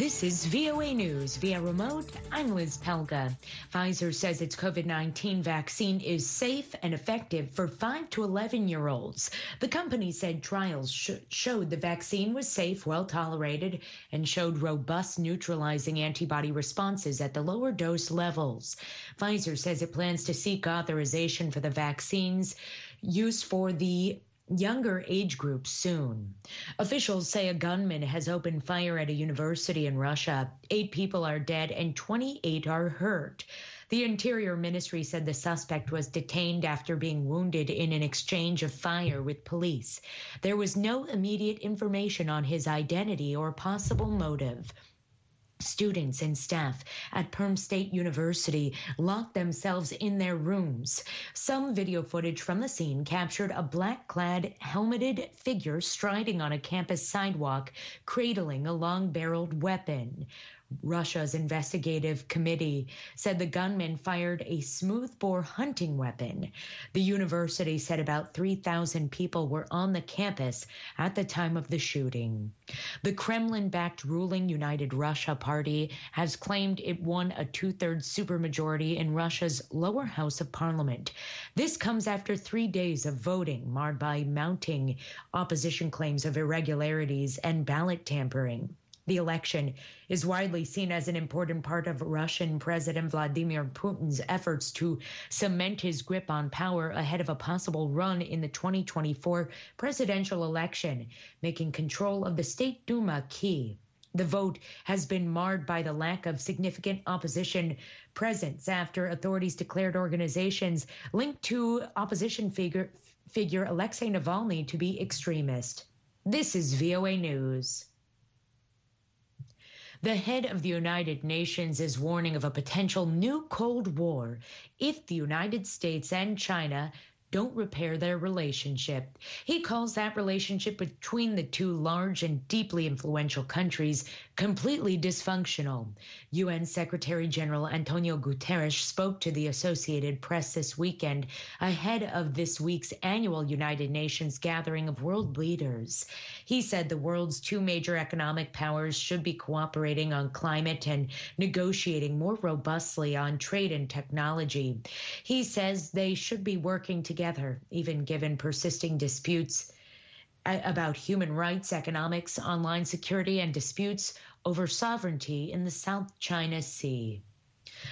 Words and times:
This 0.00 0.22
is 0.22 0.46
VOA 0.46 0.94
News 0.94 1.36
via 1.36 1.60
remote. 1.60 2.10
I'm 2.32 2.54
Liz 2.54 2.78
Pelga. 2.78 3.36
Pfizer 3.70 4.14
says 4.14 4.40
its 4.40 4.56
COVID 4.56 4.86
19 4.86 5.42
vaccine 5.42 6.00
is 6.00 6.26
safe 6.26 6.74
and 6.82 6.94
effective 6.94 7.50
for 7.50 7.68
5 7.68 8.08
to 8.08 8.24
11 8.24 8.66
year 8.66 8.88
olds. 8.88 9.30
The 9.58 9.68
company 9.68 10.10
said 10.10 10.42
trials 10.42 10.90
sh- 10.90 11.10
showed 11.28 11.68
the 11.68 11.76
vaccine 11.76 12.32
was 12.32 12.48
safe, 12.48 12.86
well 12.86 13.04
tolerated, 13.04 13.80
and 14.10 14.26
showed 14.26 14.62
robust 14.62 15.18
neutralizing 15.18 16.00
antibody 16.00 16.50
responses 16.50 17.20
at 17.20 17.34
the 17.34 17.42
lower 17.42 17.70
dose 17.70 18.10
levels. 18.10 18.78
Pfizer 19.18 19.58
says 19.58 19.82
it 19.82 19.92
plans 19.92 20.24
to 20.24 20.32
seek 20.32 20.66
authorization 20.66 21.50
for 21.50 21.60
the 21.60 21.68
vaccines 21.68 22.56
use 23.02 23.42
for 23.42 23.70
the 23.70 24.18
younger 24.56 25.04
age 25.06 25.38
groups 25.38 25.70
soon. 25.70 26.34
Officials 26.78 27.28
say 27.28 27.48
a 27.48 27.54
gunman 27.54 28.02
has 28.02 28.28
opened 28.28 28.64
fire 28.64 28.98
at 28.98 29.10
a 29.10 29.12
university 29.12 29.86
in 29.86 29.96
Russia. 29.96 30.50
Eight 30.70 30.90
people 30.90 31.24
are 31.24 31.38
dead 31.38 31.70
and 31.70 31.94
28 31.94 32.66
are 32.66 32.88
hurt. 32.88 33.44
The 33.90 34.04
Interior 34.04 34.56
Ministry 34.56 35.02
said 35.02 35.26
the 35.26 35.34
suspect 35.34 35.90
was 35.90 36.06
detained 36.06 36.64
after 36.64 36.94
being 36.94 37.28
wounded 37.28 37.70
in 37.70 37.92
an 37.92 38.04
exchange 38.04 38.62
of 38.62 38.72
fire 38.72 39.20
with 39.20 39.44
police. 39.44 40.00
There 40.42 40.56
was 40.56 40.76
no 40.76 41.04
immediate 41.04 41.58
information 41.58 42.28
on 42.28 42.44
his 42.44 42.68
identity 42.68 43.34
or 43.34 43.50
possible 43.50 44.06
motive. 44.06 44.72
Students 45.60 46.22
and 46.22 46.36
staff 46.36 46.84
at 47.12 47.30
Perm 47.30 47.56
State 47.56 47.92
University 47.92 48.74
locked 48.98 49.34
themselves 49.34 49.92
in 49.92 50.18
their 50.18 50.36
rooms. 50.36 51.04
Some 51.34 51.74
video 51.74 52.02
footage 52.02 52.40
from 52.40 52.60
the 52.60 52.68
scene 52.68 53.04
captured 53.04 53.50
a 53.50 53.62
black 53.62 54.08
clad, 54.08 54.54
helmeted 54.58 55.30
figure 55.34 55.80
striding 55.80 56.40
on 56.40 56.52
a 56.52 56.58
campus 56.58 57.06
sidewalk, 57.06 57.72
cradling 58.06 58.66
a 58.66 58.72
long 58.72 59.12
barreled 59.12 59.62
weapon. 59.62 60.26
Russia's 60.82 61.34
investigative 61.34 62.28
committee 62.28 62.86
said 63.16 63.38
the 63.38 63.46
gunman 63.46 63.96
fired 63.96 64.42
a 64.46 64.60
smoothbore 64.60 65.42
hunting 65.42 65.96
weapon. 65.96 66.52
The 66.92 67.02
university 67.02 67.76
said 67.76 67.98
about 67.98 68.34
3,000 68.34 69.10
people 69.10 69.48
were 69.48 69.66
on 69.72 69.92
the 69.92 70.00
campus 70.00 70.66
at 70.96 71.16
the 71.16 71.24
time 71.24 71.56
of 71.56 71.68
the 71.68 71.78
shooting. 71.78 72.52
The 73.02 73.12
Kremlin 73.12 73.68
backed 73.68 74.04
ruling 74.04 74.48
United 74.48 74.94
Russia 74.94 75.34
Party 75.34 75.90
has 76.12 76.36
claimed 76.36 76.80
it 76.80 77.02
won 77.02 77.32
a 77.32 77.44
two 77.44 77.72
thirds 77.72 78.08
supermajority 78.08 78.96
in 78.96 79.12
Russia's 79.12 79.62
lower 79.72 80.04
house 80.04 80.40
of 80.40 80.52
parliament. 80.52 81.12
This 81.56 81.76
comes 81.76 82.06
after 82.06 82.36
three 82.36 82.68
days 82.68 83.06
of 83.06 83.16
voting 83.16 83.72
marred 83.72 83.98
by 83.98 84.22
mounting 84.22 84.96
opposition 85.34 85.90
claims 85.90 86.24
of 86.24 86.36
irregularities 86.36 87.38
and 87.38 87.66
ballot 87.66 88.06
tampering. 88.06 88.76
The 89.06 89.16
election 89.16 89.74
is 90.08 90.26
widely 90.26 90.64
seen 90.64 90.92
as 90.92 91.08
an 91.08 91.16
important 91.16 91.64
part 91.64 91.86
of 91.86 92.02
Russian 92.02 92.58
President 92.58 93.10
Vladimir 93.10 93.64
Putin's 93.64 94.20
efforts 94.28 94.70
to 94.72 94.98
cement 95.30 95.80
his 95.80 96.02
grip 96.02 96.30
on 96.30 96.50
power 96.50 96.90
ahead 96.90 97.20
of 97.20 97.28
a 97.28 97.34
possible 97.34 97.88
run 97.88 98.20
in 98.20 98.40
the 98.40 98.48
2024 98.48 99.48
presidential 99.76 100.44
election, 100.44 101.08
making 101.42 101.72
control 101.72 102.24
of 102.24 102.36
the 102.36 102.44
State 102.44 102.86
Duma 102.86 103.24
key. 103.28 103.78
The 104.14 104.24
vote 104.24 104.58
has 104.84 105.06
been 105.06 105.28
marred 105.28 105.66
by 105.66 105.82
the 105.82 105.92
lack 105.92 106.26
of 106.26 106.40
significant 106.40 107.02
opposition 107.06 107.76
presence 108.12 108.68
after 108.68 109.06
authorities 109.06 109.54
declared 109.54 109.96
organizations 109.96 110.86
linked 111.12 111.42
to 111.44 111.84
opposition 111.96 112.50
figure, 112.50 112.90
figure 113.28 113.64
Alexei 113.64 114.08
Navalny 114.08 114.66
to 114.68 114.76
be 114.76 115.00
extremist. 115.00 115.84
This 116.26 116.56
is 116.56 116.74
VOA 116.74 117.16
News. 117.16 117.86
The 120.02 120.16
head 120.16 120.46
of 120.46 120.62
the 120.62 120.70
United 120.70 121.24
Nations 121.24 121.78
is 121.78 121.98
warning 121.98 122.34
of 122.34 122.44
a 122.44 122.50
potential 122.50 123.04
new 123.04 123.42
Cold 123.50 123.98
War 123.98 124.38
if 124.78 125.06
the 125.06 125.14
United 125.14 125.66
States 125.66 126.10
and 126.10 126.38
China 126.38 126.90
don't 127.30 127.54
repair 127.54 127.98
their 127.98 128.16
relationship. 128.16 129.18
He 129.44 129.60
calls 129.60 129.94
that 129.94 130.16
relationship 130.16 130.78
between 130.78 131.36
the 131.36 131.42
two 131.42 131.72
large 131.72 132.22
and 132.22 132.48
deeply 132.48 132.86
influential 132.86 133.44
countries 133.44 134.06
completely 134.40 134.96
dysfunctional. 134.96 135.86
UN 136.30 136.64
Secretary 136.64 137.28
General 137.28 137.68
Antonio 137.68 138.16
Guterres 138.16 138.80
spoke 138.80 139.20
to 139.20 139.30
the 139.30 139.48
Associated 139.48 140.22
Press 140.22 140.54
this 140.54 140.78
weekend 140.78 141.26
ahead 141.60 142.04
of 142.04 142.32
this 142.32 142.58
week's 142.58 142.94
annual 143.02 143.44
United 143.44 143.90
Nations 143.90 144.38
gathering 144.38 144.88
of 144.88 145.02
world 145.02 145.36
leaders. 145.36 146.06
He 146.46 146.62
said 146.62 146.88
the 146.88 146.96
world's 146.96 147.38
two 147.38 147.60
major 147.60 147.98
economic 147.98 148.54
powers 148.54 148.96
should 148.96 149.22
be 149.22 149.34
cooperating 149.34 150.14
on 150.14 150.30
climate 150.30 150.88
and 150.88 151.08
negotiating 151.36 152.18
more 152.18 152.36
robustly 152.36 153.18
on 153.18 153.36
trade 153.36 153.72
and 153.72 153.90
technology. 153.90 154.80
He 155.22 155.44
says 155.44 155.90
they 155.90 156.14
should 156.14 156.44
be 156.44 156.56
working 156.56 157.02
together 157.02 157.60
even 157.70 158.04
given 158.04 158.38
persisting 158.38 158.96
disputes 158.96 159.70
uh, 160.46 160.58
about 160.64 160.96
human 160.96 161.30
rights, 161.30 161.70
economics, 161.70 162.38
online 162.38 162.86
security, 162.86 163.40
and 163.40 163.52
disputes 163.52 164.14
over 164.44 164.66
sovereignty 164.66 165.52
in 165.52 165.64
the 165.64 165.70
South 165.70 166.18
China 166.18 166.62
Sea. 166.62 167.22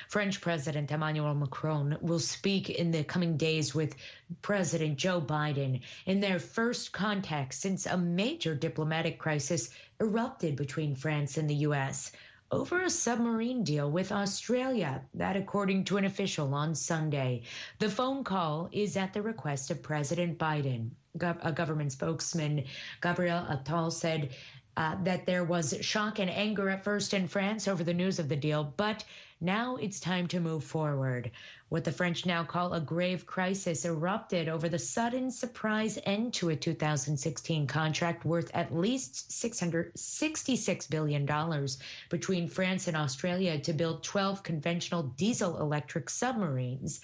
French 0.09 0.41
President 0.41 0.91
Emmanuel 0.91 1.35
Macron 1.35 1.97
will 2.01 2.19
speak 2.19 2.69
in 2.69 2.91
the 2.91 3.05
coming 3.05 3.37
days 3.37 3.75
with 3.75 3.97
President 4.43 4.99
Joe 4.99 5.21
Biden 5.21 5.81
in 6.07 6.21
their 6.21 6.39
first 6.39 6.93
contact 6.93 7.55
since 7.55 7.87
a 7.87 7.97
major 7.97 8.55
diplomatic 8.55 9.19
crisis 9.19 9.71
erupted 10.01 10.57
between 10.57 10.95
France 10.95 11.39
and 11.39 11.49
the 11.49 11.55
U.S 11.55 12.13
over 12.51 12.83
a 12.83 12.91
submarine 12.91 13.63
deal 13.63 13.91
with 13.91 14.11
Australia. 14.11 15.03
That, 15.15 15.37
according 15.37 15.85
to 15.85 15.99
an 15.99 16.07
official 16.07 16.55
on 16.55 16.75
Sunday. 16.75 17.43
The 17.79 17.91
phone 17.91 18.25
call 18.25 18.71
is 18.73 18.97
at 18.97 19.13
the 19.13 19.23
request 19.23 19.71
of 19.71 19.83
President 19.83 20.39
Biden. 20.39 20.91
a 21.21 21.53
government 21.53 21.93
spokesman, 21.93 22.65
Gabriel 23.03 23.45
Attal, 23.51 23.93
said 23.93 24.31
uh, 24.79 24.95
that 25.03 25.27
there 25.27 25.43
was 25.43 25.75
shock 25.81 26.21
and 26.21 26.31
anger 26.31 26.69
at 26.69 26.85
first 26.85 27.13
in 27.13 27.27
France 27.27 27.67
over 27.67 27.83
the 27.83 27.93
news 27.93 28.21
of 28.21 28.29
the 28.29 28.37
deal, 28.37 28.73
but 28.77 29.05
now 29.41 29.75
it's 29.75 29.99
time 29.99 30.29
to 30.29 30.39
move 30.39 30.63
forward. 30.63 31.33
What 31.69 31.83
the 31.83 31.91
French 31.91 32.25
now 32.25 32.45
call 32.45 32.73
a 32.73 32.81
grave 32.81 33.27
crisis 33.27 33.85
erupted 33.85 34.49
over 34.49 34.69
the 34.69 34.79
sudden 34.79 35.33
surprise 35.33 35.99
end 36.05 36.33
to 36.35 36.51
a 36.51 36.57
2016 36.57 37.67
contract 37.67 38.25
worth 38.25 38.53
at 38.55 38.73
least 38.73 39.31
$666 39.31 40.91
billion 40.91 41.67
between 42.09 42.47
France 42.47 42.87
and 42.87 42.97
Australia 42.97 43.59
to 43.59 43.73
build 43.73 44.05
12 44.05 44.45
conventional 44.45 45.03
diesel 45.03 45.59
electric 45.59 46.09
submarines. 46.09 47.01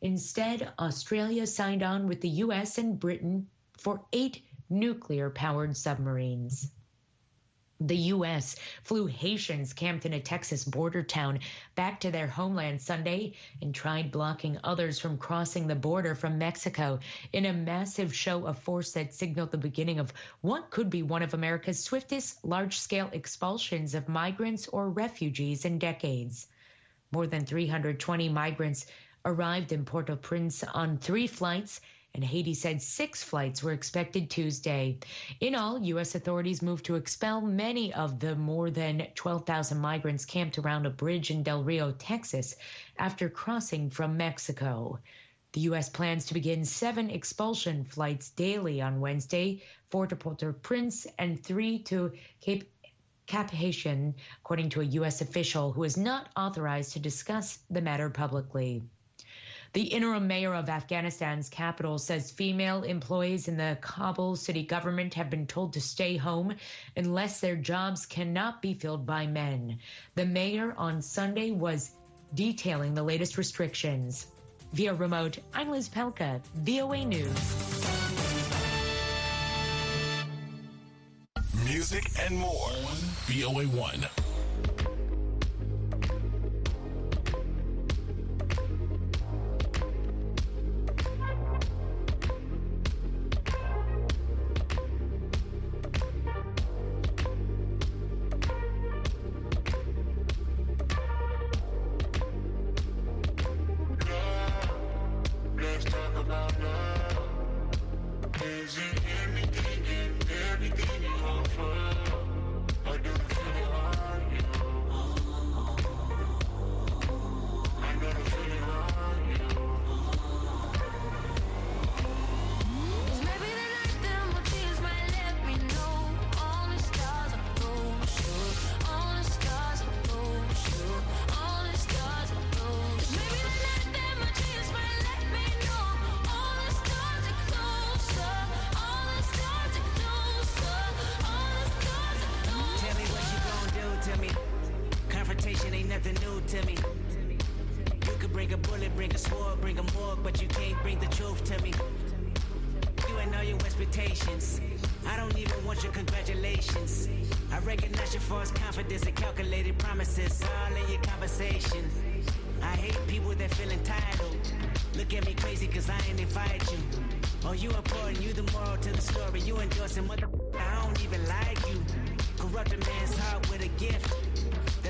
Instead, 0.00 0.72
Australia 0.78 1.46
signed 1.46 1.82
on 1.82 2.08
with 2.08 2.22
the 2.22 2.40
U.S. 2.46 2.78
and 2.78 2.98
Britain 2.98 3.48
for 3.76 4.00
eight 4.14 4.42
nuclear 4.70 5.28
powered 5.28 5.76
submarines. 5.76 6.70
The 7.80 7.96
U.S. 7.96 8.56
flew 8.82 9.06
Haitians 9.06 9.72
camped 9.72 10.04
in 10.04 10.12
a 10.12 10.18
Texas 10.18 10.64
border 10.64 11.04
town 11.04 11.38
back 11.76 12.00
to 12.00 12.10
their 12.10 12.26
homeland 12.26 12.82
Sunday 12.82 13.34
and 13.62 13.72
tried 13.72 14.10
blocking 14.10 14.58
others 14.64 14.98
from 14.98 15.16
crossing 15.16 15.68
the 15.68 15.76
border 15.76 16.16
from 16.16 16.38
Mexico 16.38 16.98
in 17.32 17.46
a 17.46 17.52
massive 17.52 18.12
show 18.12 18.46
of 18.46 18.58
force 18.58 18.90
that 18.94 19.14
signaled 19.14 19.52
the 19.52 19.58
beginning 19.58 20.00
of 20.00 20.12
what 20.40 20.70
could 20.70 20.90
be 20.90 21.04
one 21.04 21.22
of 21.22 21.34
America's 21.34 21.80
swiftest 21.80 22.44
large 22.44 22.76
scale 22.76 23.10
expulsions 23.12 23.94
of 23.94 24.08
migrants 24.08 24.66
or 24.66 24.90
refugees 24.90 25.64
in 25.64 25.78
decades. 25.78 26.48
More 27.12 27.28
than 27.28 27.46
320 27.46 28.28
migrants 28.28 28.86
arrived 29.24 29.70
in 29.70 29.84
Port 29.84 30.10
au 30.10 30.16
Prince 30.16 30.64
on 30.64 30.98
three 30.98 31.28
flights 31.28 31.80
and 32.14 32.24
Haiti 32.24 32.54
said 32.54 32.82
six 32.82 33.22
flights 33.22 33.62
were 33.62 33.72
expected 33.72 34.28
Tuesday. 34.28 34.98
In 35.40 35.54
all, 35.54 35.78
U.S. 35.82 36.14
authorities 36.14 36.62
moved 36.62 36.84
to 36.86 36.96
expel 36.96 37.40
many 37.40 37.92
of 37.94 38.18
the 38.18 38.34
more 38.34 38.70
than 38.70 39.06
12,000 39.14 39.78
migrants 39.78 40.24
camped 40.24 40.58
around 40.58 40.86
a 40.86 40.90
bridge 40.90 41.30
in 41.30 41.42
Del 41.42 41.62
Rio, 41.62 41.92
Texas, 41.92 42.56
after 42.98 43.28
crossing 43.28 43.90
from 43.90 44.16
Mexico. 44.16 44.98
The 45.52 45.60
U.S. 45.62 45.88
plans 45.88 46.26
to 46.26 46.34
begin 46.34 46.64
seven 46.64 47.08
expulsion 47.08 47.84
flights 47.84 48.30
daily 48.30 48.80
on 48.80 49.00
Wednesday, 49.00 49.62
four 49.90 50.06
to 50.06 50.16
Port-au-Prince 50.16 51.06
and 51.18 51.42
three 51.42 51.78
to 51.84 52.12
Cape 52.40 52.70
Cap 53.26 53.50
Haitian, 53.50 54.14
according 54.40 54.70
to 54.70 54.80
a 54.80 54.84
U.S. 54.84 55.20
official 55.20 55.72
who 55.72 55.84
is 55.84 55.96
not 55.96 56.30
authorized 56.36 56.94
to 56.94 56.98
discuss 56.98 57.58
the 57.70 57.80
matter 57.80 58.10
publicly. 58.10 58.82
The 59.74 59.82
interim 59.82 60.26
mayor 60.26 60.54
of 60.54 60.68
Afghanistan's 60.68 61.48
capital 61.48 61.98
says 61.98 62.30
female 62.30 62.82
employees 62.84 63.48
in 63.48 63.56
the 63.56 63.76
Kabul 63.80 64.36
city 64.36 64.62
government 64.62 65.14
have 65.14 65.28
been 65.28 65.46
told 65.46 65.74
to 65.74 65.80
stay 65.80 66.16
home 66.16 66.54
unless 66.96 67.40
their 67.40 67.56
jobs 67.56 68.06
cannot 68.06 68.62
be 68.62 68.74
filled 68.74 69.04
by 69.04 69.26
men. 69.26 69.78
The 70.14 70.24
mayor 70.24 70.74
on 70.76 71.02
Sunday 71.02 71.50
was 71.50 71.92
detailing 72.34 72.94
the 72.94 73.02
latest 73.02 73.36
restrictions. 73.36 74.26
Via 74.72 74.94
remote, 74.94 75.38
I'm 75.54 75.70
Liz 75.70 75.88
Pelka, 75.88 76.40
VOA 76.54 77.04
News. 77.04 77.28
Music 81.64 82.04
and 82.20 82.36
more. 82.36 82.70
VOA1. 83.26 84.27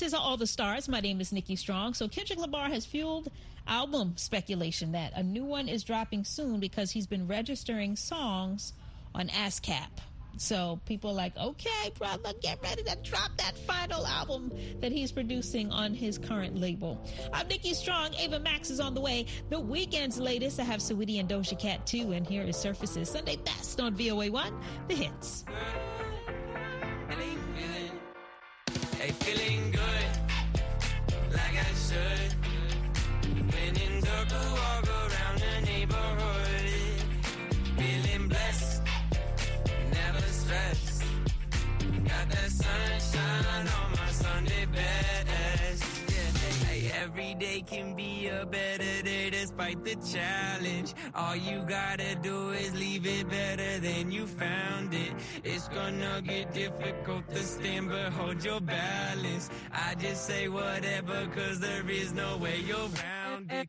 This 0.00 0.14
is 0.14 0.14
All 0.14 0.38
the 0.38 0.46
Stars. 0.46 0.88
My 0.88 1.00
name 1.00 1.20
is 1.20 1.30
Nikki 1.30 1.56
Strong. 1.56 1.92
So 1.92 2.08
Kendrick 2.08 2.38
Lamar 2.38 2.70
has 2.70 2.86
fueled 2.86 3.30
album 3.66 4.14
speculation 4.16 4.92
that 4.92 5.12
a 5.14 5.22
new 5.22 5.44
one 5.44 5.68
is 5.68 5.84
dropping 5.84 6.24
soon 6.24 6.58
because 6.58 6.90
he's 6.90 7.06
been 7.06 7.26
registering 7.28 7.96
songs 7.96 8.72
on 9.14 9.28
ASCAP. 9.28 9.90
So 10.38 10.80
people 10.86 11.10
are 11.10 11.14
like, 11.14 11.36
okay, 11.36 11.92
brother, 11.98 12.32
get 12.40 12.62
ready 12.62 12.82
to 12.82 12.96
drop 13.02 13.30
that 13.36 13.58
final 13.58 14.06
album 14.06 14.50
that 14.80 14.90
he's 14.90 15.12
producing 15.12 15.70
on 15.70 15.92
his 15.92 16.16
current 16.16 16.56
label. 16.56 17.06
I'm 17.30 17.46
Nikki 17.48 17.74
Strong. 17.74 18.14
Ava 18.14 18.40
Max 18.40 18.70
is 18.70 18.80
on 18.80 18.94
the 18.94 19.02
way. 19.02 19.26
The 19.50 19.60
Weeknd's 19.60 20.18
latest. 20.18 20.58
I 20.60 20.62
have 20.62 20.80
Saweetie 20.80 21.20
and 21.20 21.28
Doja 21.28 21.58
Cat 21.60 21.86
too, 21.86 22.12
and 22.12 22.26
here 22.26 22.44
is 22.44 22.56
Surfaces 22.56 23.10
Sunday 23.10 23.36
Best 23.36 23.78
on 23.82 23.94
VOA1. 23.94 24.50
The 24.88 24.94
hits. 24.94 25.44
Hey, 28.96 29.12
better 48.50 49.02
day 49.02 49.30
despite 49.30 49.84
the 49.84 49.94
challenge. 49.96 50.94
All 51.14 51.36
you 51.36 51.62
gotta 51.66 52.14
do 52.16 52.50
is 52.50 52.74
leave 52.74 53.06
it 53.06 53.28
better 53.28 53.78
than 53.78 54.10
you 54.10 54.26
found 54.26 54.92
it. 54.92 55.12
It's 55.44 55.68
gonna 55.68 56.20
get 56.22 56.52
difficult 56.52 57.28
to 57.30 57.42
stand, 57.42 57.88
but 57.88 58.12
hold 58.12 58.44
your 58.44 58.60
balance. 58.60 59.50
I 59.72 59.94
just 59.94 60.26
say 60.26 60.48
whatever, 60.48 61.26
cause 61.34 61.60
there 61.60 61.88
is 61.88 62.12
no 62.12 62.36
way 62.38 62.58
you're 62.66 62.88
round 63.02 63.50
it. 63.52 63.68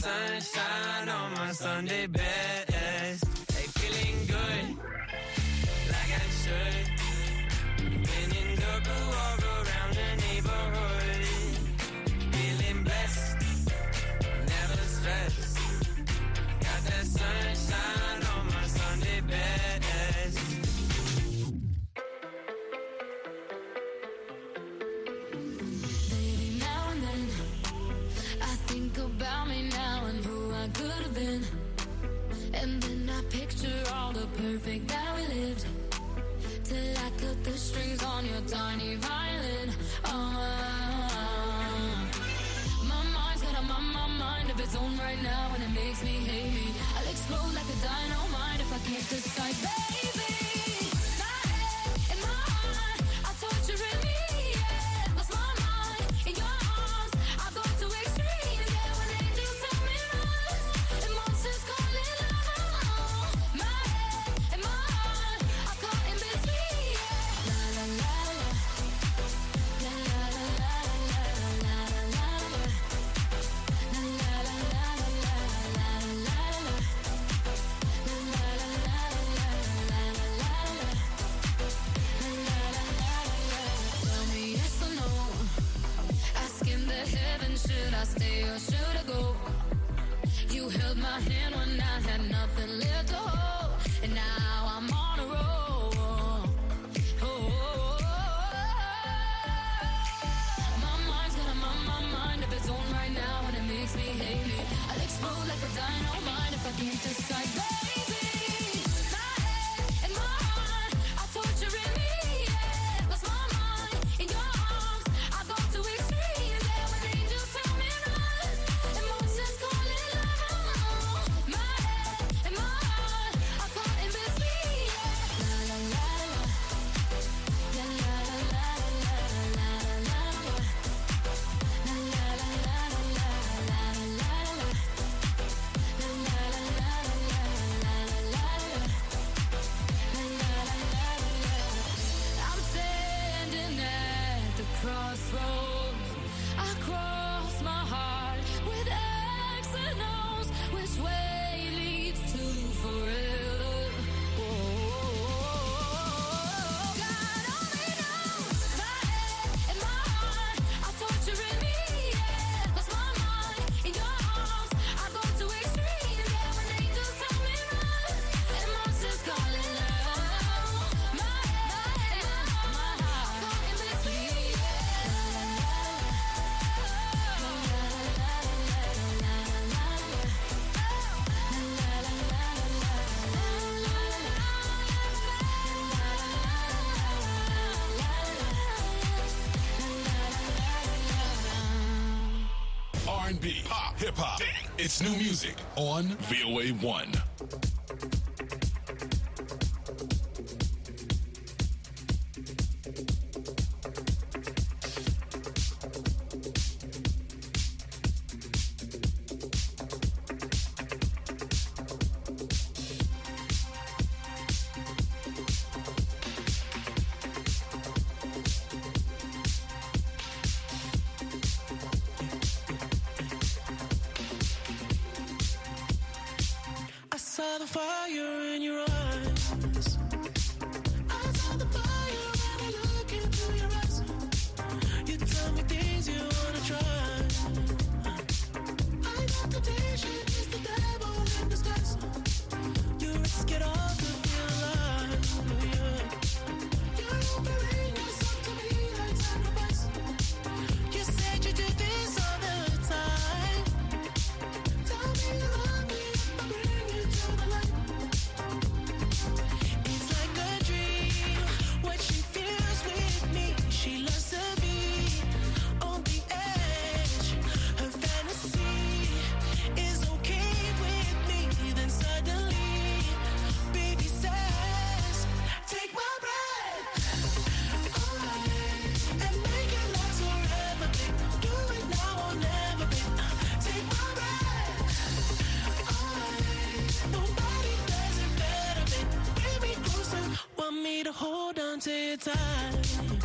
sunshine 0.00 1.08
on 1.10 1.34
my 1.34 1.52
Sunday 1.52 2.06
best. 2.06 3.24
Hey, 3.52 3.66
feeling 3.78 4.18
good, 4.34 4.66
like 5.92 6.12
I 6.20 6.26
should. 6.40 6.86
Been 8.08 8.30
in 8.42 8.50
the 8.62 8.72
walk 9.14 9.42
around 9.56 9.92
the 10.00 10.10
neighborhood. 10.24 11.22
Feeling 12.32 12.80
blessed, 12.84 13.36
never 14.52 14.80
stressed. 14.96 15.39
can't 48.84 49.08
decide. 49.08 49.79
you're 88.38 88.79
Pop, 193.64 193.98
hip 193.98 194.16
hop. 194.16 194.40
It's 194.78 195.02
new 195.02 195.16
music 195.16 195.54
on 195.76 196.04
VOA 196.28 196.68
1. 196.68 197.29
the 227.60 227.66
fire. 227.66 228.49
Time. 292.20 293.19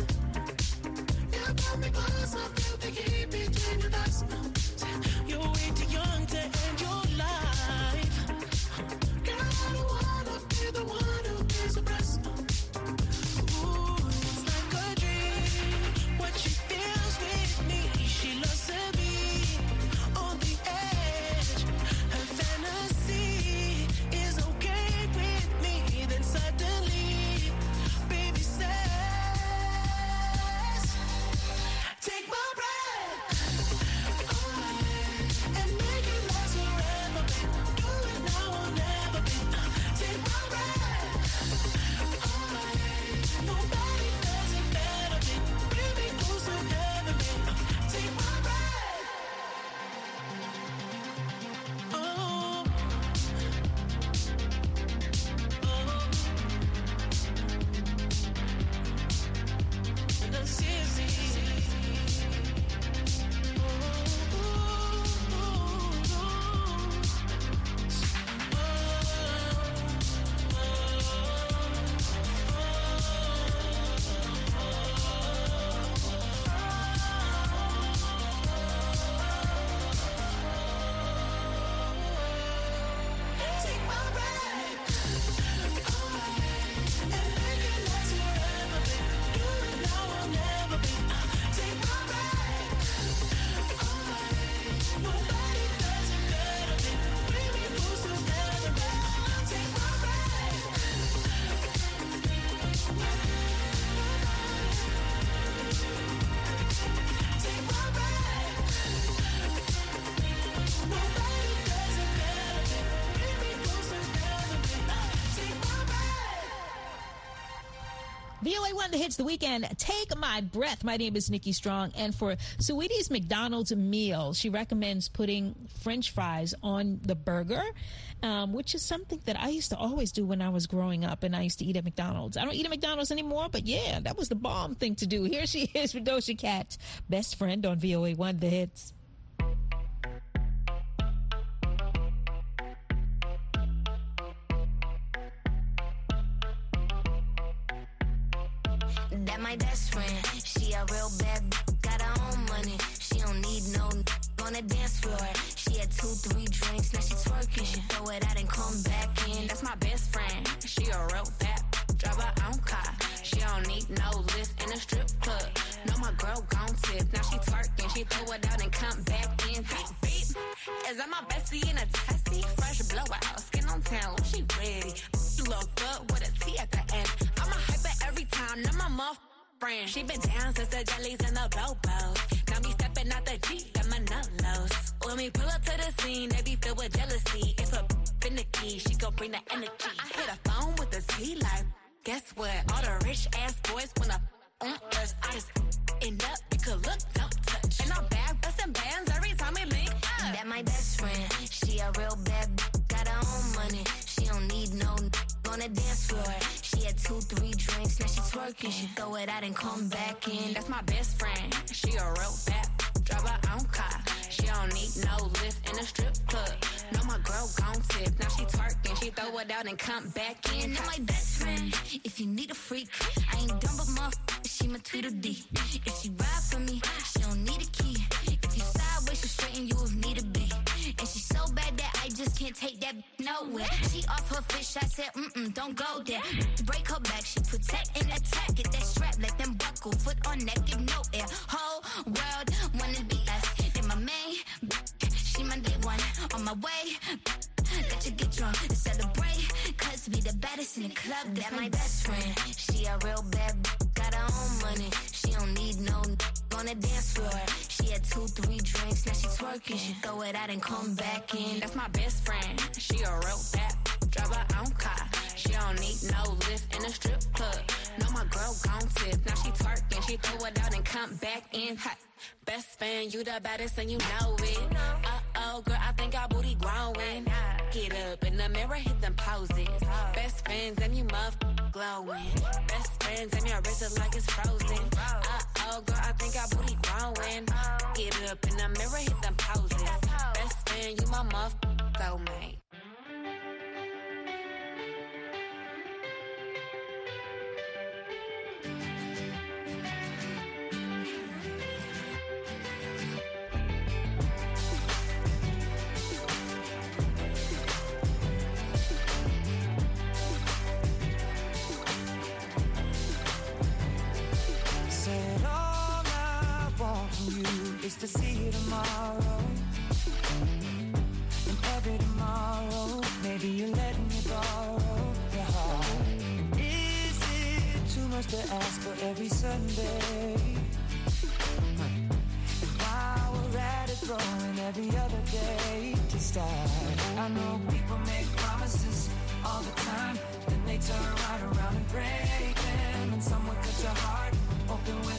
One 118.86 118.92
The 118.92 118.98
Hits 118.98 119.16
the 119.16 119.24
Weeknd. 119.24 119.76
Take 119.78 120.16
my 120.16 120.42
breath. 120.42 120.84
My 120.84 120.96
name 120.96 121.16
is 121.16 121.28
Nikki 121.28 121.50
Strong. 121.50 121.90
And 121.96 122.14
for 122.14 122.36
Saweetie's 122.58 123.10
McDonald's 123.10 123.74
meal, 123.74 124.32
she 124.32 124.48
recommends 124.48 125.08
putting 125.08 125.56
French 125.82 126.12
fries 126.12 126.54
on 126.62 127.00
the 127.02 127.16
burger, 127.16 127.64
um, 128.22 128.52
which 128.52 128.76
is 128.76 128.82
something 128.82 129.20
that 129.24 129.36
I 129.40 129.48
used 129.48 129.70
to 129.70 129.76
always 129.76 130.12
do 130.12 130.24
when 130.24 130.40
I 130.40 130.50
was 130.50 130.68
growing 130.68 131.04
up 131.04 131.24
and 131.24 131.34
I 131.34 131.42
used 131.42 131.58
to 131.58 131.64
eat 131.64 131.76
at 131.76 131.82
McDonald's. 131.82 132.36
I 132.36 132.44
don't 132.44 132.54
eat 132.54 132.64
at 132.64 132.70
McDonald's 132.70 133.10
anymore, 133.10 133.48
but 133.50 133.66
yeah, 133.66 133.98
that 133.98 134.16
was 134.16 134.28
the 134.28 134.36
bomb 134.36 134.76
thing 134.76 134.94
to 134.96 135.06
do. 135.08 135.24
Here 135.24 135.48
she 135.48 135.62
is 135.74 135.92
Doja 135.92 136.38
Cat, 136.38 136.76
best 137.10 137.34
friend 137.34 137.66
on 137.66 137.80
VOA 137.80 138.12
One 138.12 138.38
The 138.38 138.48
Hits. 138.48 138.92
My 149.58 149.64
best 149.64 149.94
friend. 149.94 150.26
She 150.44 150.72
a 150.74 150.84
real 150.92 151.10
bad, 151.18 151.42
got 151.80 152.02
her 152.02 152.14
own 152.28 152.44
money. 152.44 152.76
She 153.00 153.20
don't 153.20 153.40
need 153.40 153.62
no 153.72 153.88
on 154.44 154.52
the 154.52 154.60
dance 154.60 155.00
floor. 155.00 155.16
She 155.56 155.78
had 155.78 155.90
two, 155.90 156.12
three 156.28 156.44
drinks, 156.44 156.92
now 156.92 157.00
she 157.00 157.14
twerking. 157.14 157.64
She 157.64 157.80
throw 157.88 158.06
it 158.08 158.26
out 158.28 158.38
and 158.38 158.48
come 158.48 158.82
back 158.82 159.08
in. 159.28 159.46
That's 159.46 159.62
my 159.62 159.74
best 159.76 160.12
friend. 160.12 160.46
She 160.62 160.84
a 160.90 160.98
real 161.12 161.24
bad, 161.40 161.62
drive 161.96 162.20
her 162.20 162.34
own 162.46 162.58
car. 162.68 162.92
She 163.22 163.36
don't 163.40 163.66
need 163.66 163.88
no 163.88 164.10
lift 164.36 164.62
in 164.62 164.72
a 164.72 164.76
strip 164.76 165.08
club. 165.22 165.48
No, 165.88 165.96
my 165.98 166.12
girl 166.18 166.44
gon' 166.50 166.74
tip. 166.82 167.10
Now 167.14 167.22
she 167.22 167.38
twerking, 167.38 167.96
she 167.96 168.04
throw 168.04 168.34
it 168.34 168.46
out 168.52 168.62
and 168.62 168.72
come 168.72 169.02
back 169.04 169.40
in. 169.48 169.62
Beep, 169.62 169.88
beep. 170.02 170.36
Is 170.90 170.96
that 170.98 171.08
my 171.08 171.22
bestie 171.30 171.64
in 171.70 171.78
a 171.78 171.86
testy? 171.86 172.42
Fresh 172.58 172.82
blowout, 172.92 173.40
skin 173.40 173.64
on 173.70 173.80
town, 173.80 174.16
she 174.22 174.44
ready. 174.58 174.92
Look 175.48 175.68
good 175.76 176.00
with 176.12 176.28
a 176.28 176.44
T 176.44 176.58
at 176.58 176.70
the 176.70 176.82
end. 176.94 177.08
I'm 177.40 177.48
a 177.48 177.54
hyper 177.54 178.06
every 178.06 178.26
time, 178.26 178.62
now 178.62 178.72
my 178.76 178.88
muff 178.88 179.18
friend. 179.58 179.88
She 179.88 180.02
been 180.02 180.20
down 180.20 180.54
since 180.54 180.68
the 180.68 180.84
jellies 180.84 181.20
and 181.26 181.36
the 181.36 181.48
bobos. 181.50 182.50
Now 182.50 182.60
me 182.60 182.70
stepping 182.72 183.12
out 183.12 183.24
the 183.24 183.38
Jeep, 183.46 183.72
got 183.72 183.88
my 183.88 183.98
nullos. 183.98 184.92
When 185.04 185.16
we 185.16 185.30
pull 185.30 185.48
up 185.48 185.62
to 185.62 185.76
the 185.76 186.02
scene, 186.02 186.28
they 186.30 186.42
be 186.42 186.56
filled 186.56 186.78
with 186.78 186.96
jealousy. 186.96 187.54
If 187.58 187.72
a 187.72 187.86
finicky, 188.20 188.78
she 188.78 188.94
gon' 188.94 189.14
bring 189.14 189.32
the 189.32 189.40
energy. 189.50 189.70
I 189.98 190.06
hit 190.18 190.28
a 190.28 190.50
phone 190.50 190.74
with 190.78 190.90
the 190.90 191.00
T 191.12 191.36
like, 191.36 191.64
guess 192.04 192.32
what? 192.36 192.56
All 192.72 192.82
the 192.82 193.06
rich 193.06 193.28
ass 193.38 193.54
boys 193.70 193.92
wanna 193.98 194.20
on 194.60 194.74
us. 194.98 195.14
I 195.22 195.32
just 195.32 195.50
end 196.02 196.22
up, 196.24 196.38
you 196.52 196.58
could 196.58 196.86
look, 196.86 196.98
don't 197.14 197.46
touch. 197.46 197.80
And 197.82 197.92
I'm 197.92 198.06
back 198.08 198.40
busting 198.42 198.72
bands 198.72 199.10
every 199.14 199.32
time 199.34 199.54
we 199.54 199.64
link 199.64 199.90
up. 199.90 200.32
That 200.34 200.46
my 200.46 200.62
best 200.62 201.00
friend. 201.00 201.32
She 201.50 201.78
a 201.78 201.90
real 201.98 202.16
bad, 202.24 202.55
on 205.56 205.60
the 205.60 205.80
dance 205.80 206.06
floor. 206.06 206.34
She 206.62 206.84
had 206.84 206.98
two, 206.98 207.20
three 207.20 207.52
drinks, 207.52 208.00
now 208.00 208.06
she 208.06 208.20
twerking. 208.20 208.72
She 208.72 208.86
throw 208.88 209.14
it 209.16 209.28
out 209.28 209.42
and 209.42 209.54
come 209.54 209.88
back 209.88 210.28
in. 210.28 210.52
That's 210.52 210.68
my 210.68 210.82
best 210.82 211.18
friend. 211.18 211.54
She 211.72 211.96
a 211.96 212.04
real 212.18 212.34
bad, 212.46 212.68
drive 213.04 213.22
her 213.22 213.40
own 213.54 213.64
car. 213.66 213.96
She 214.28 214.46
don't 214.46 214.72
need 214.74 214.92
no 215.04 215.24
lift 215.40 215.70
in 215.70 215.78
a 215.78 215.82
strip 215.82 216.14
club. 216.26 216.52
No, 216.92 217.00
my 217.04 217.18
girl 217.24 217.48
gon' 217.56 217.80
tip. 217.88 218.18
Now 218.20 218.28
she 218.28 218.44
twerking, 218.44 219.02
she 219.02 219.10
throw 219.10 219.38
it 219.38 219.50
out 219.50 219.66
and 219.66 219.78
come 219.78 220.08
back 220.10 220.36
in. 220.54 220.76
And 220.76 220.86
my 220.86 220.98
best 221.00 221.42
friend, 221.42 221.74
if 222.04 222.20
you 222.20 222.26
need 222.26 222.50
a 222.50 222.54
freak, 222.54 222.88
I 223.32 223.40
ain't 223.40 223.48
dumb 223.48 223.76
but 223.78 223.86
motherfucker, 223.96 224.46
she 224.46 224.68
my 224.68 224.78
Tweedledee. 224.78 225.44
If 225.86 226.02
she 226.02 226.10
ride 226.10 226.44
for 226.50 226.60
me, 226.60 226.82
she 227.12 227.20
don't 227.20 227.44
need 227.44 227.62
a 227.62 227.75
can't 232.36 232.54
take 232.54 232.80
that 232.80 232.94
nowhere. 233.18 233.70
She 233.90 234.04
off 234.08 234.28
her 234.28 234.42
fish, 234.42 234.76
I 234.76 234.86
said, 234.86 235.10
mm-mm, 235.14 235.54
don't 235.54 235.74
go 235.74 236.02
there. 236.04 236.20
Break 236.64 236.86
her 236.88 237.00
back, 237.00 237.24
she 237.24 237.40
protect 237.40 237.96
and 237.96 238.08
attack. 238.12 238.54
Get 238.54 238.70
that 238.72 238.82
strap, 238.82 239.14
let 239.20 239.38
them 239.38 239.54
buckle, 239.54 239.92
foot 239.92 240.18
on 240.28 240.38
neck, 240.44 240.58
give 240.66 240.80
no 240.80 241.00
air. 241.14 241.24
Whole 241.48 241.82
world 242.06 242.48
wanna 242.78 243.02
be 243.08 243.16
us. 243.34 243.72
Then 243.72 243.88
my 243.88 243.94
main, 243.94 244.34
she 245.14 245.44
my 245.44 245.58
day 245.58 245.76
one. 245.82 246.00
On 246.34 246.44
my 246.44 246.52
way, 246.52 246.82
let 247.90 248.04
you 248.04 248.12
get 248.12 248.30
drunk 248.32 248.56
and 248.62 248.76
celebrate. 248.76 249.76
Cause 249.78 250.08
we 250.12 250.20
the 250.20 250.34
baddest 250.36 250.76
in 250.76 250.84
the 250.84 250.94
club, 250.94 251.34
that's 251.34 251.52
my 251.52 251.68
best 251.70 252.06
friend. 252.06 252.34
She 252.56 252.84
a 252.84 252.98
real 253.04 253.24
bad, 253.30 253.56
got 253.94 254.14
her 254.14 254.24
own 254.24 254.60
money. 254.60 254.90
She 255.12 255.25
don't 255.38 255.54
need 255.54 255.80
no 255.80 256.02
on 256.56 256.66
the 256.66 256.74
dance 256.74 257.12
floor. 257.14 257.40
She 257.68 257.92
had 257.92 258.02
two, 258.04 258.26
three 258.26 258.58
drinks, 258.58 259.06
now 259.06 259.12
she 259.12 259.26
twerking. 259.26 259.78
She 259.78 259.92
throw 260.02 260.20
it 260.22 260.34
out 260.34 260.50
and 260.50 260.62
come 260.62 260.94
back 260.94 261.34
in. 261.34 261.60
That's 261.60 261.74
my 261.74 261.88
best 261.88 262.24
friend. 262.24 262.60
She 262.78 263.02
a 263.02 263.10
real 263.10 263.40
bad, 263.52 263.74
drive 264.10 264.34
her 264.34 264.46
own 264.58 264.70
car. 264.72 265.08
She 265.36 265.50
don't 265.50 265.78
need 265.80 265.98
no 266.10 266.32
lift 266.48 266.76
in 266.76 266.84
a 266.84 266.88
strip 266.88 267.22
club. 267.34 267.60
No, 268.00 268.10
my 268.12 268.24
girl 268.30 268.56
gon' 268.64 268.88
tip. 268.94 269.18
Now 269.26 269.34
she 269.34 269.50
twerking, 269.50 270.08
she 270.08 270.16
throw 270.16 270.46
it 270.46 270.58
out 270.62 270.74
and 270.74 270.84
come 270.84 271.14
back 271.16 271.42
in 271.52 271.76
hot. 271.76 271.98
Best 272.46 272.78
fan, 272.78 273.10
you 273.10 273.22
the 273.22 273.38
baddest 273.42 273.76
and 273.78 273.90
you 273.90 273.98
know 273.98 274.36
it. 274.40 274.58
Uh 275.04 275.20
oh, 275.36 275.62
girl, 275.62 275.76
I 275.80 275.92
think 275.92 276.18
our 276.18 276.28
booty 276.28 276.54
growing. 276.54 277.26
Get 277.76 277.92
up 278.10 278.24
in 278.24 278.38
the 278.38 278.48
mirror, 278.48 278.76
hit 278.76 279.02
them 279.02 279.12
poses. 279.18 279.68
Best 280.14 280.46
friends 280.46 280.80
and 280.80 280.96
you 280.96 281.04
muff 281.04 281.36
glowing. 281.72 282.32
Best 282.68 283.02
friends 283.02 283.34
and 283.36 283.46
your 283.46 283.58
wrist 283.58 283.82
is 283.82 283.98
like 283.98 284.16
it's 284.16 284.24
frozen. 284.32 284.78
Uh 284.96 285.40
oh, 285.72 285.82
girl, 285.82 285.96
I 286.02 286.12
think 286.12 286.34
our 286.36 286.48
booty 286.48 286.78
growing. 286.80 287.44
Get 287.94 288.32
up 288.32 288.42
in 288.48 288.56
the 288.56 288.68
mirror, 288.78 288.96
hit 288.96 289.20
them 289.20 289.34
poses. 289.36 289.82
Best 290.32 290.68
friend, 290.70 290.98
you 290.98 291.06
my 291.08 291.22
muff 291.24 291.54
soulmate. 292.00 292.65
chance 317.98 318.12
to 318.12 318.18
see 318.18 318.44
you 318.44 318.50
tomorrow. 318.50 319.38
And 321.48 321.58
every 321.76 321.98
tomorrow 321.98 323.00
Maybe 323.22 323.48
you 323.48 323.66
let 323.66 323.98
me 323.98 324.20
borrow 324.28 324.80
your 325.32 325.42
heart. 325.42 325.86
Is 326.58 327.18
it 327.44 327.88
too 327.90 328.06
much 328.08 328.26
to 328.28 328.38
ask 328.54 328.80
for 328.80 329.06
every 329.06 329.28
Sunday? 329.28 330.36
And 332.62 333.32
we're 333.32 333.58
at 333.58 333.90
it 333.90 333.98
throwing 333.98 334.58
every 334.60 334.88
other 334.96 335.22
day 335.32 335.94
to 336.08 336.18
start. 336.18 336.70
I 337.18 337.28
know 337.28 337.60
people 337.70 337.98
make 338.06 338.26
promises 338.36 339.10
all 339.44 339.62
the 339.62 339.80
time. 339.80 340.18
Then 340.48 340.62
they 340.66 340.78
turn 340.78 341.14
right 341.28 341.42
around 341.42 341.76
and 341.76 341.88
break 341.88 342.54
them. 342.54 343.12
And 343.12 343.22
someone 343.22 343.56
cut 343.56 343.82
your 343.82 343.96
heart 344.06 344.34
open 344.70 345.15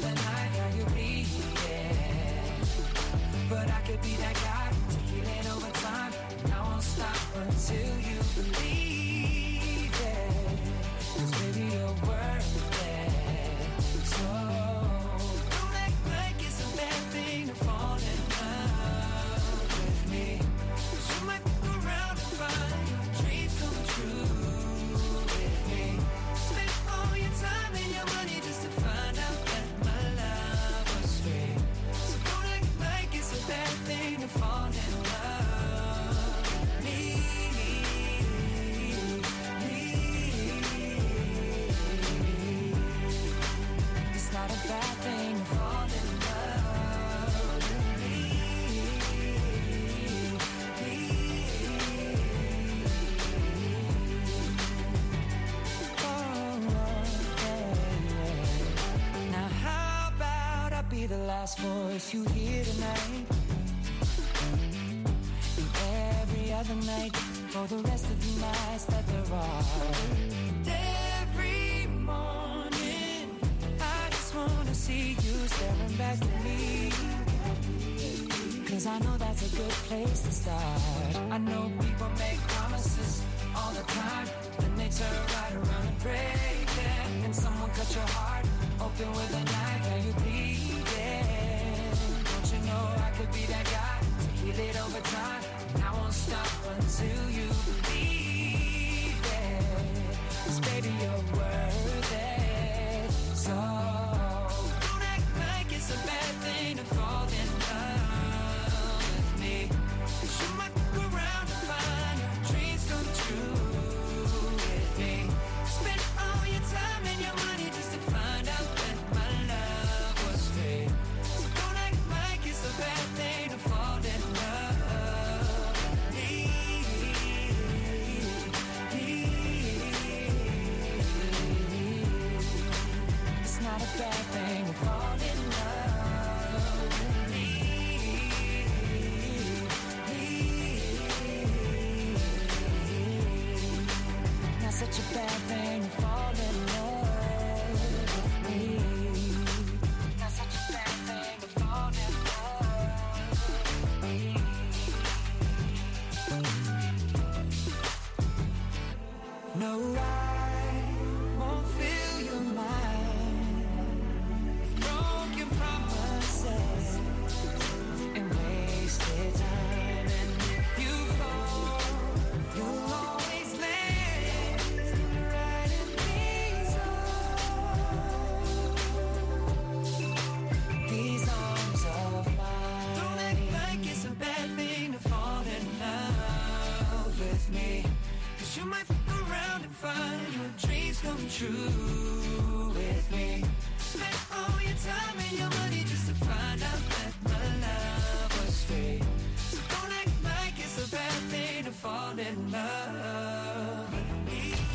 could 3.87 4.01
be 4.01 4.17
that 4.17 4.33
guy, 4.35 4.69
taking 4.89 5.23
it 5.23 5.49
over 5.49 5.71
time. 5.79 6.11
And 6.43 6.53
I 6.53 6.61
won't 6.61 6.83
stop 6.83 7.15
until 7.37 7.87
you 7.99 8.19
believe. 8.35 8.66
miss 61.97 62.13
you 62.13 62.23
here 62.25 62.63
tonight 62.63 63.25
And 65.57 65.69
every 66.21 66.53
other 66.53 66.75
night 66.85 67.15
For 67.49 67.65
the 67.73 67.77
rest 67.89 68.05
of 68.05 68.17
the 68.23 68.41
nights 68.41 68.85
that 68.85 69.03
there 69.07 69.33
are. 69.33 69.63
Every 71.23 71.87
morning 71.87 73.25
I 73.79 74.09
just 74.11 74.35
wanna 74.35 74.75
see 74.75 75.17
you 75.25 75.35
staring 75.55 75.95
back 75.97 76.21
at 76.21 76.43
me. 76.45 76.91
Cause 78.69 78.85
I 78.85 78.99
know 78.99 79.17
that's 79.17 79.41
a 79.51 79.55
good 79.57 79.77
place 79.89 80.21
to 80.21 80.31
start. 80.31 80.81
I 81.31 81.37
And 94.95 95.83
I 95.83 95.93
won't 95.99 96.13
stop 96.13 96.47
until 96.79 97.29
you. 97.31 97.36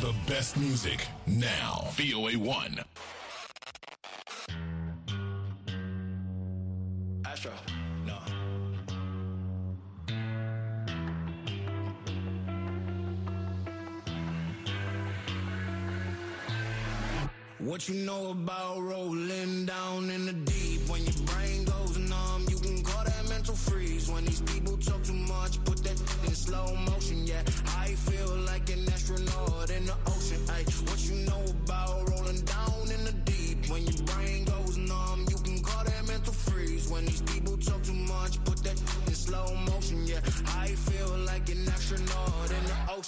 The 0.01 0.13
best 0.27 0.57
music 0.57 1.05
now. 1.27 1.87
VOA 1.91 2.33
One. 2.33 2.79
Astro. 7.27 7.51
No. 8.07 8.17
What 17.59 17.87
you 17.87 17.93
know 18.03 18.31
about 18.31 18.79
rolling? 18.81 19.42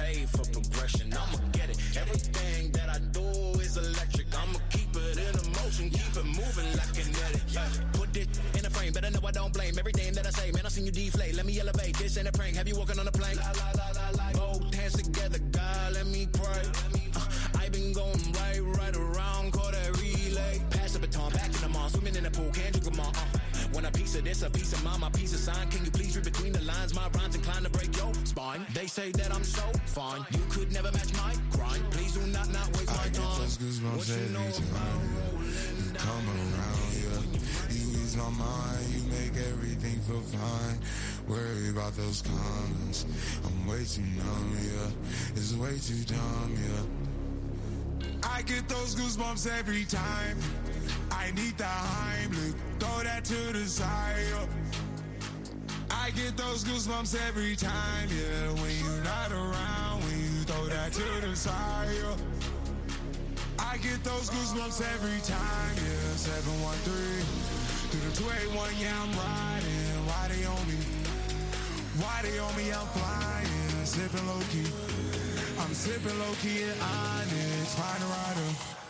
paid 0.00 0.28
for 0.30 0.44
progression. 0.56 1.12
I'ma 1.12 1.38
get 1.52 1.68
it. 1.70 1.78
Everything 1.96 2.72
that 2.72 2.88
I 2.88 2.98
do 3.18 3.26
is 3.60 3.76
electric. 3.76 4.26
I'ma 4.42 4.58
keep 4.70 4.90
it 4.96 5.16
in 5.26 5.34
motion, 5.58 5.90
keep 5.90 6.14
it 6.16 6.28
moving 6.40 6.70
like 6.78 6.92
kinetic. 6.94 7.42
Yeah. 7.48 7.68
Put 7.92 8.16
it 8.16 8.30
in 8.58 8.66
a 8.66 8.70
frame, 8.70 8.92
better 8.92 9.10
know 9.10 9.20
I 9.26 9.32
don't 9.32 9.52
blame 9.52 9.78
everything 9.78 10.12
that 10.14 10.26
I 10.26 10.30
say. 10.30 10.50
Man, 10.52 10.64
I 10.66 10.68
seen 10.68 10.86
you 10.86 10.92
deflate. 10.92 11.34
Let 11.34 11.46
me 11.46 11.58
elevate. 11.60 11.96
This 11.98 12.16
ain't 12.18 12.28
a 12.28 12.32
prank. 12.32 12.56
Have 12.56 12.68
you 12.68 12.76
walking 12.76 12.98
on 12.98 13.06
a 13.06 13.12
plane? 13.12 13.36
La, 13.36 13.52
la, 13.60 13.68
la, 13.80 13.88
la, 13.98 14.06
la. 14.18 14.26
Both 14.32 14.74
hands 14.74 14.94
together, 15.02 15.38
God, 15.50 15.92
let 15.94 16.06
me 16.06 16.26
pray. 16.32 16.64
Uh, 17.16 17.26
I 17.62 17.68
been 17.68 17.92
going 17.92 18.22
right, 18.40 18.60
right 18.78 18.96
around, 18.96 19.52
call 19.52 19.70
that 19.70 19.90
relay. 20.00 20.62
Pass 20.70 20.92
the 20.94 21.00
baton, 21.00 21.32
back 21.32 21.46
in 21.46 21.60
the 21.60 21.68
mall, 21.68 21.88
swimming 21.88 22.16
in 22.16 22.24
the 22.24 22.30
pool, 22.30 22.50
can't 22.52 22.79
Want 23.80 23.96
a 23.96 23.98
piece 23.98 24.14
of 24.14 24.24
this, 24.24 24.42
a 24.42 24.50
piece 24.50 24.74
of 24.74 24.84
mine, 24.84 25.00
my 25.00 25.08
piece 25.08 25.32
of 25.32 25.40
sign. 25.40 25.70
Can 25.70 25.82
you 25.86 25.90
please 25.90 26.14
read 26.14 26.26
between 26.26 26.52
the 26.52 26.60
lines? 26.64 26.94
My 26.94 27.08
rhymes 27.14 27.34
inclined 27.34 27.64
to 27.64 27.70
break 27.70 27.96
your 27.96 28.12
spine. 28.24 28.66
They 28.74 28.86
say 28.86 29.10
that 29.12 29.34
I'm 29.34 29.42
so 29.42 29.62
fine. 29.86 30.20
You 30.32 30.44
could 30.50 30.70
never 30.70 30.92
match 30.92 31.10
my 31.14 31.34
grind. 31.50 31.82
Please 31.90 32.12
do 32.12 32.20
not 32.26 32.52
not 32.52 32.66
waste 32.76 32.88
my 32.88 33.04
I 33.04 33.08
time. 33.08 33.40
those 33.40 33.56
goosebumps 33.56 33.96
What 33.96 34.08
you 34.08 34.14
every 34.16 34.34
know 34.34 34.50
time 34.52 35.00
you 35.78 35.94
come 35.96 36.26
around, 36.28 36.92
yeah. 36.92 37.72
You 37.72 38.04
ease 38.04 38.16
my 38.18 38.28
mind, 38.28 38.84
you 38.92 39.00
make 39.08 39.48
everything 39.48 39.96
feel 40.00 40.20
fine. 40.28 40.78
Worry 41.26 41.70
about 41.70 41.96
those 41.96 42.20
comments. 42.20 43.06
I'm 43.46 43.66
way 43.66 43.82
too 43.88 44.02
numb, 44.02 44.58
yeah. 44.60 45.32
It's 45.36 45.54
way 45.54 45.78
too 45.78 46.04
dumb, 46.04 46.54
yeah. 46.68 48.28
I 48.28 48.42
get 48.42 48.68
those 48.68 48.94
goosebumps 48.94 49.48
every 49.58 49.86
time. 49.86 50.36
I 51.30 51.32
need 51.32 51.56
the 51.56 51.62
Heimlich, 51.62 52.54
throw 52.80 53.04
that 53.04 53.24
to 53.26 53.52
the 53.52 53.64
side. 53.64 54.16
yeah. 54.30 54.46
I 55.88 56.10
get 56.10 56.36
those 56.36 56.64
goosebumps 56.64 57.14
every 57.28 57.54
time, 57.54 58.08
yeah. 58.10 58.50
When 58.58 58.74
you're 58.82 59.04
not 59.04 59.30
around, 59.30 60.02
when 60.02 60.18
you 60.18 60.42
throw 60.42 60.66
that 60.66 60.92
to 60.92 61.06
the 61.24 61.36
side. 61.36 61.86
yeah. 61.94 62.16
I 63.60 63.76
get 63.76 64.02
those 64.02 64.28
goosebumps 64.28 64.82
every 64.82 65.20
time, 65.22 65.74
yeah. 65.78 66.18
713 66.18 67.22
through 67.94 68.10
the 68.10 68.16
281, 68.16 68.74
yeah, 68.80 68.90
I'm 68.98 69.14
riding. 69.14 70.06
Why 70.10 70.26
they 70.34 70.44
on 70.50 70.66
me? 70.66 70.82
Why 72.02 72.22
they 72.26 72.38
on 72.40 72.56
me? 72.58 72.72
I'm 72.74 72.88
flying, 72.90 73.86
sipping 73.86 74.26
low 74.26 74.42
key. 74.50 74.66
I'm 75.62 75.74
sipping 75.74 76.18
low 76.18 76.34
key 76.42 76.64
and 76.64 76.80
honest, 76.82 77.78
find 77.78 78.02
a 78.02 78.06
rider. 78.18 78.79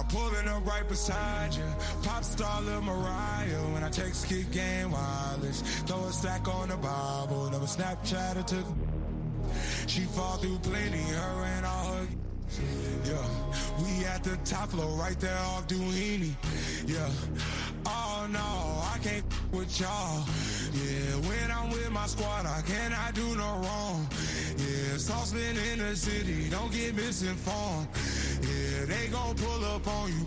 I'm 0.00 0.06
pulling 0.06 0.48
up 0.48 0.66
right 0.66 0.88
beside 0.88 1.54
you, 1.54 1.62
pop 2.02 2.24
star 2.24 2.62
Lil 2.62 2.80
Mariah. 2.80 3.62
When 3.74 3.84
I 3.84 3.90
take 3.90 4.14
skit 4.14 4.50
game 4.50 4.92
wireless, 4.92 5.60
throw 5.82 6.02
a 6.04 6.10
stack 6.10 6.48
on 6.48 6.70
the 6.70 6.76
Bible, 6.78 7.50
never 7.50 7.66
Snapchat 7.66 8.38
or 8.38 8.42
took. 8.42 8.64
She 9.86 10.00
fall 10.04 10.38
through 10.38 10.58
plenty, 10.60 11.02
her 11.02 11.44
and 11.44 11.66
all 11.66 11.92
her. 11.92 12.06
Yeah, 13.04 13.26
we 13.78 14.06
at 14.06 14.24
the 14.24 14.38
top 14.38 14.70
floor, 14.70 14.88
right 14.98 15.20
there 15.20 15.36
off 15.36 15.68
Duini. 15.68 16.34
Yeah, 16.86 17.10
oh 17.84 18.26
no, 18.30 18.40
I 18.40 18.96
can't 19.02 19.24
with 19.52 19.78
y'all. 19.78 20.24
Yeah, 20.72 21.28
when 21.28 21.50
I'm 21.50 21.68
with 21.68 21.90
my 21.90 22.06
squad, 22.06 22.46
I 22.46 22.62
cannot 22.62 23.14
do 23.14 23.36
no 23.36 23.60
wrong. 23.64 24.08
Yeah, 24.60 24.96
saucepan 24.98 25.56
in 25.72 25.78
the 25.78 25.96
city, 25.96 26.48
don't 26.50 26.72
get 26.72 26.94
misinformed. 26.94 27.88
Yeah, 28.42 28.84
they 28.86 29.08
gon' 29.08 29.34
pull 29.36 29.64
up 29.64 29.86
on 29.86 30.08
you. 30.12 30.26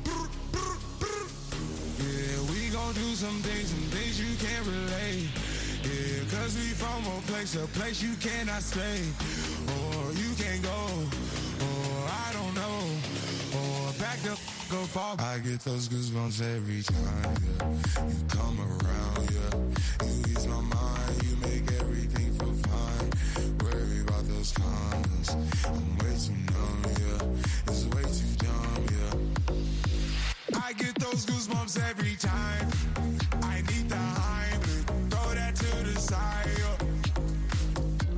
Yeah, 1.99 2.51
we 2.51 2.69
gon' 2.69 2.93
do 2.93 3.15
some 3.15 3.39
things, 3.41 3.69
some 3.69 3.87
things 3.93 4.19
you 4.19 4.35
can't 4.37 4.65
relate. 4.65 5.29
Yeah, 5.83 6.23
cause 6.31 6.55
we 6.55 6.73
from 6.81 7.05
a 7.05 7.21
place, 7.31 7.55
a 7.55 7.67
place 7.77 8.01
you 8.01 8.15
cannot 8.15 8.61
stay. 8.61 9.01
Or 9.75 10.11
you 10.13 10.33
can't 10.35 10.63
go, 10.63 10.81
or 11.67 12.09
I 12.09 12.29
don't 12.33 12.55
know. 12.55 12.79
Or 13.59 13.93
back 13.99 14.19
the 14.19 14.37
go 14.71 14.81
fall. 14.95 15.15
I 15.19 15.37
get 15.39 15.59
those 15.59 15.87
goosebumps 15.89 16.41
every 16.55 16.81
time, 16.83 17.35
yeah. 17.45 18.07
You 18.07 18.23
come 18.29 18.57
around, 18.59 19.31
yeah. 19.35 20.07
You 20.07 20.21
ease 20.31 20.47
my 20.47 20.61
mind, 20.61 21.23
you 21.23 21.35
make 21.37 21.71
everything 21.81 22.22
I 30.53 30.73
get 30.73 30.95
those 30.99 31.25
goosebumps 31.25 31.79
every 31.89 32.15
time. 32.17 32.67
I 33.41 33.61
need 33.61 33.87
the 33.87 33.95
Heimlich, 33.95 35.09
throw 35.09 35.33
that 35.33 35.55
to 35.55 35.83
the 35.85 35.97
side. 35.97 36.49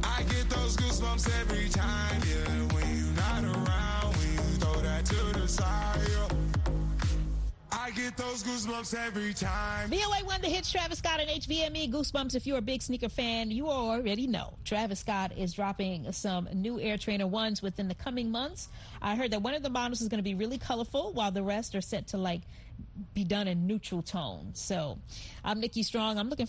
I 0.04 0.24
get 0.24 0.50
those 0.50 0.76
goosebumps 0.78 1.30
every 1.42 1.70
time, 1.70 2.22
yeah. 2.28 2.65
I 7.86 7.92
get 7.92 8.18
those 8.18 8.42
goosebumps 8.42 8.96
every 8.96 9.36
time. 9.36 9.92
VOA 9.92 10.26
One, 10.26 10.42
the 10.42 10.48
hits 10.48 10.72
Travis 10.72 10.98
Scott 10.98 11.20
and 11.20 11.30
HVME 11.30 11.92
Goosebumps. 11.92 12.34
If 12.34 12.48
you're 12.48 12.58
a 12.58 12.62
big 12.62 12.82
sneaker 12.82 13.10
fan, 13.10 13.52
you 13.52 13.70
already 13.70 14.26
know 14.26 14.56
Travis 14.66 15.02
Scott 15.02 15.34
is 15.38 15.54
dropping 15.54 16.12
some 16.12 16.50
new 16.52 16.80
Air 16.80 16.98
Trainer 16.98 17.28
ones 17.28 17.62
within 17.62 17.88
the 17.88 17.94
coming 17.94 18.32
months. 18.32 18.70
I 19.04 19.16
heard 19.16 19.30
that 19.30 19.44
one 19.44 19.54
of 19.54 19.62
the 19.62 19.70
models 19.70 20.02
is 20.02 20.08
going 20.08 20.18
to 20.18 20.24
be 20.24 20.34
really 20.34 20.58
colorful, 20.58 21.14
while 21.14 21.30
the 21.30 21.44
rest 21.44 21.76
are 21.76 21.82
set 21.82 22.08
to 22.08 22.18
like 22.18 22.42
be 23.14 23.24
done 23.24 23.48
in 23.48 23.68
neutral 23.68 24.02
tones. 24.02 24.60
So, 24.60 24.98
I'm 25.44 25.60
Nikki 25.60 25.84
Strong. 25.84 26.18
I'm 26.18 26.28
looking 26.28 26.44